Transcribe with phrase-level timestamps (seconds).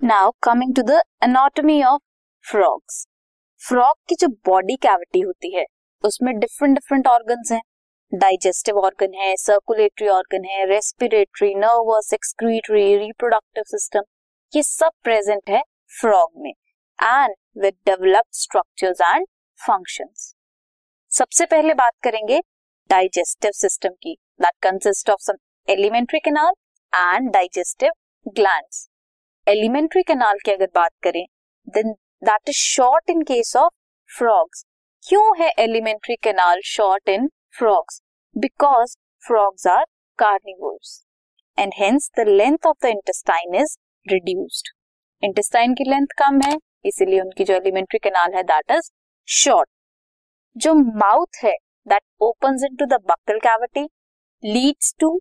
[0.00, 2.00] Now coming to the anatomy of
[2.44, 2.96] frogs
[3.62, 5.64] frog की जो body cavity होती है,
[6.04, 7.60] उसमें डिफरेंट डिफरेंट ऑर्गन्स हैं.
[8.12, 14.02] डाइजेस्टिव ऑर्गन है सर्कुलेटरी ऑर्गन है respiratory nervous excretory reproductive system
[14.52, 15.62] ये सब प्रेजेंट है
[16.00, 19.26] फ्रॉग में and with developed structures and
[19.60, 20.32] functions
[21.12, 22.40] सबसे पहले बात करेंगे
[22.90, 24.16] डाइजेस्टिव सिस्टम की.
[24.40, 26.52] That consist of some alimentary canal
[26.92, 27.92] and digestive
[28.26, 28.88] glands
[29.46, 31.24] alimentary canal की अगर बात करें
[31.68, 31.92] then
[32.24, 33.72] that is short in case of
[34.10, 34.64] frogs
[35.04, 38.00] क्यों है alimentary canal short in frogs
[38.36, 39.84] because frogs are
[40.18, 40.98] carnivores
[41.58, 43.76] and hence the length of the intestine is
[44.06, 44.72] reduced
[45.22, 46.56] intestine की length कम है,
[46.86, 48.90] इसीलिए उनकी जो एलिमेंट्री कैनाल है दैट इज़
[49.28, 49.68] शॉर्ट
[50.56, 51.56] जो माउथ है
[51.86, 53.88] that opens into the buccal cavity
[54.42, 55.18] leads to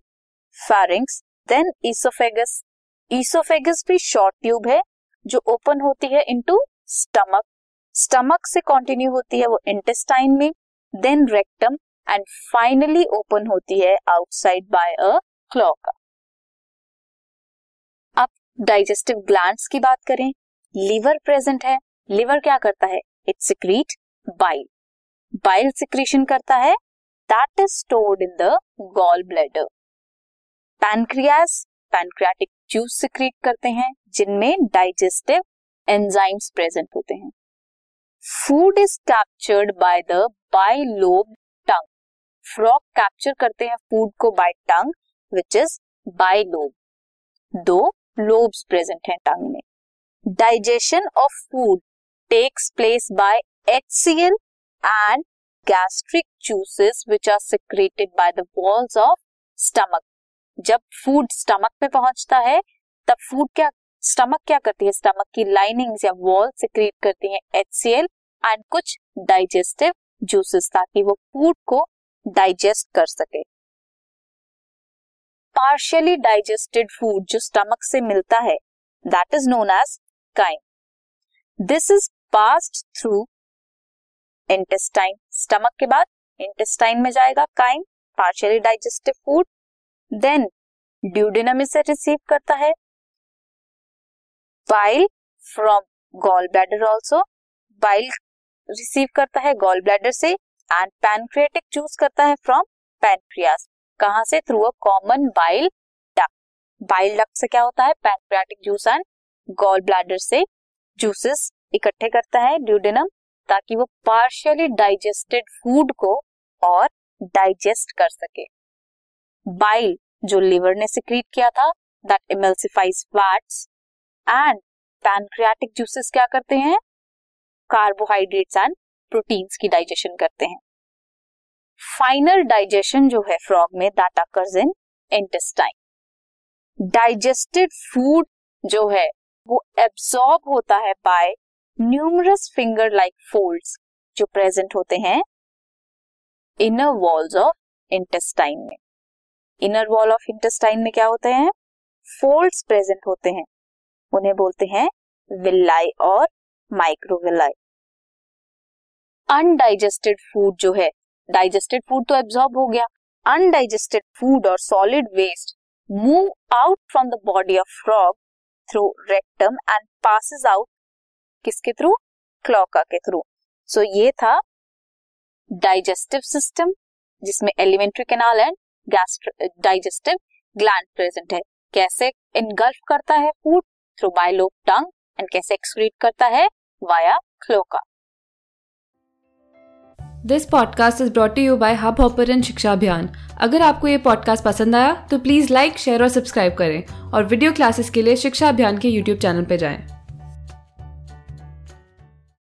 [0.57, 2.61] pharynx then oesophagus
[3.13, 4.81] oesophagus भी शॉर्ट ट्यूब है,
[5.25, 7.43] जो ओपन होती है इनटू स्टमक
[7.95, 10.51] स्टमक से कंटिन्यू होती है वो इंटेस्टाइन में
[10.93, 15.17] then rectum and finally open होती है आउटसाइड बाय अ
[15.51, 15.91] क्लॉका
[18.17, 20.29] अब डाइजेस्टिव ग्लैंड्स की बात करें।
[20.75, 21.77] लीवर प्रेजेंट है।
[22.09, 22.99] लिवर क्या करता है?
[23.27, 23.93] It secrete
[24.39, 24.65] bile
[25.45, 26.73] bile secretion करता है।
[27.29, 28.57] That is stored in the
[28.97, 29.67] gall bladder
[30.81, 35.41] pancreas pancreatic juice secrete करते हैं, जिनमें डाइजेस्टिव
[35.87, 37.29] एंजाइम्स प्रेजेंट होते हैं।
[38.23, 40.21] Food is captured by the
[40.53, 41.33] bilobe
[41.67, 41.87] tongue
[42.45, 44.93] frog capture करते हैं फ़ूड को by tongue
[45.31, 45.77] which is
[46.19, 46.71] bilobe
[47.65, 47.79] दो
[48.19, 49.61] लोब्स प्रेजेंट हैं टंग में।
[50.25, 51.79] Digestion of food
[52.31, 54.37] takes place by HCL
[54.83, 55.23] and
[55.67, 59.19] gastric juices which are secreted by the walls of
[59.59, 60.01] stomach
[60.57, 62.61] जब food stomach पे पहुँचता है,
[63.07, 63.69] तब फ़ूड क्या
[64.03, 64.91] स्टमक क्या करती है?
[64.91, 68.07] स्टमक की लाइनिंग्स या वॉल सिक्रेट करती है एचसीएल
[68.43, 71.85] एंड कुछ डाइजेस्टिव जूसेस ताकि वो फ़ूड को
[72.25, 73.41] डाइजेस्ट कर सके।
[75.55, 78.55] पार्शियली डाइजेस्टेड फ़ूड जो स्टमक से मिलता है
[79.05, 79.97] that is known as
[80.35, 80.59] chyme
[81.59, 83.25] this is passed through
[84.49, 86.05] intestine stomach के बाद
[86.39, 87.83] इंटेस्टाइन में जाएगा chyme
[88.17, 89.45] partially digestive food
[90.13, 90.45] then
[91.03, 92.71] duodenum इसे रिसीव करता है।
[94.67, 95.07] Bile
[95.45, 95.81] from
[96.13, 97.21] gall bladder also
[97.81, 98.09] bile
[98.69, 102.63] receive करता है गॉल ब्लैडर से एंड पैनक्रियाटिक चूज़ करता है फ्रॉम
[103.03, 103.67] पैनक्रियास
[103.99, 104.39] कहाँ से?
[104.41, 105.67] Through a common bile
[106.17, 107.93] duct bile duct से क्या होता है?
[107.93, 109.03] Pancreatic juice and
[109.59, 110.43] gall bladder से
[110.99, 113.07] जूसेस इकट्ठे करता है ड्यूडेनम
[113.49, 116.19] ताकि वो पार्शियली डाइजेस्टेड फ़ूड को
[116.63, 116.87] और
[117.21, 118.45] डाइजेस्ट कर सके।
[119.45, 121.69] बाइल जो लिवर ने सिक्रीट किया था
[122.05, 123.65] that emulsifies fats
[124.27, 124.59] and
[125.05, 126.77] pancreatic juices क्या करते हैं?
[127.69, 128.75] कार्बोहाइड्रेट्स एंड
[129.11, 130.57] प्रोटीन्स की डाइजेशन करते हैं।
[131.81, 134.71] फाइनल डाइजेशन जो है फ्रॉग में that occurs in
[135.11, 138.27] intestine digested food
[138.63, 139.07] जो है,
[139.49, 141.33] वो एब्सॉर्ब होता है by
[141.79, 143.77] numerous finger like folds
[144.17, 145.21] जो प्रेजेंट होते हैं
[146.59, 147.55] इनर वॉल्स ऑफ़
[147.91, 148.75] इंटेस्टाइन में।
[149.61, 151.51] इनर वॉल ऑफ़ इंटेस्टाइन में क्या होते हैं?
[152.07, 153.43] फोल्ड्स प्रेजेंट होते हैं।
[154.13, 154.87] उन्हें बोलते हैं
[155.31, 156.27] विल्लाई और
[156.71, 157.51] माइक्रोविलाई
[159.29, 160.89] अनडाइजेस्टेड फ़ूड जो है
[161.29, 162.85] डाइजेस्टेड फ़ूड तो एब्जॉर्ब हो गया।
[163.25, 165.55] अनडाइजेस्टेड फ़ूड और solid waste
[165.89, 168.15] move out from the body of frog
[168.69, 170.67] through rectum and passes out
[171.45, 171.95] किसके थ्रू
[172.45, 173.23] क्लॉका के थ्रू
[173.69, 174.39] सो so, ये था
[175.51, 176.73] डाइजेस्टिव सिस्टम
[177.23, 178.55] जिसमें alimentary canal and
[178.89, 180.15] digestive
[180.57, 181.39] gland present है।
[181.73, 183.63] कैसे इनगल्फ करता है food?
[183.97, 184.85] Through bilobe tongue
[185.19, 186.47] and कैसे एक्सक्रीट करता है?
[186.81, 187.79] Via cloaca
[190.25, 193.09] this podcast is brought you by Hubhopper Shiksha Abhiyan
[193.41, 197.51] अगर आपको ये पॉडकास्ट पसंद आया तो प्लीज़ लाइक शेयर और सब्सक्राइब करें और वीडियो
[197.51, 199.92] क्लासेस के लिए शिक्षा अभियान के यूट्यूब चैनल पर जाएँ।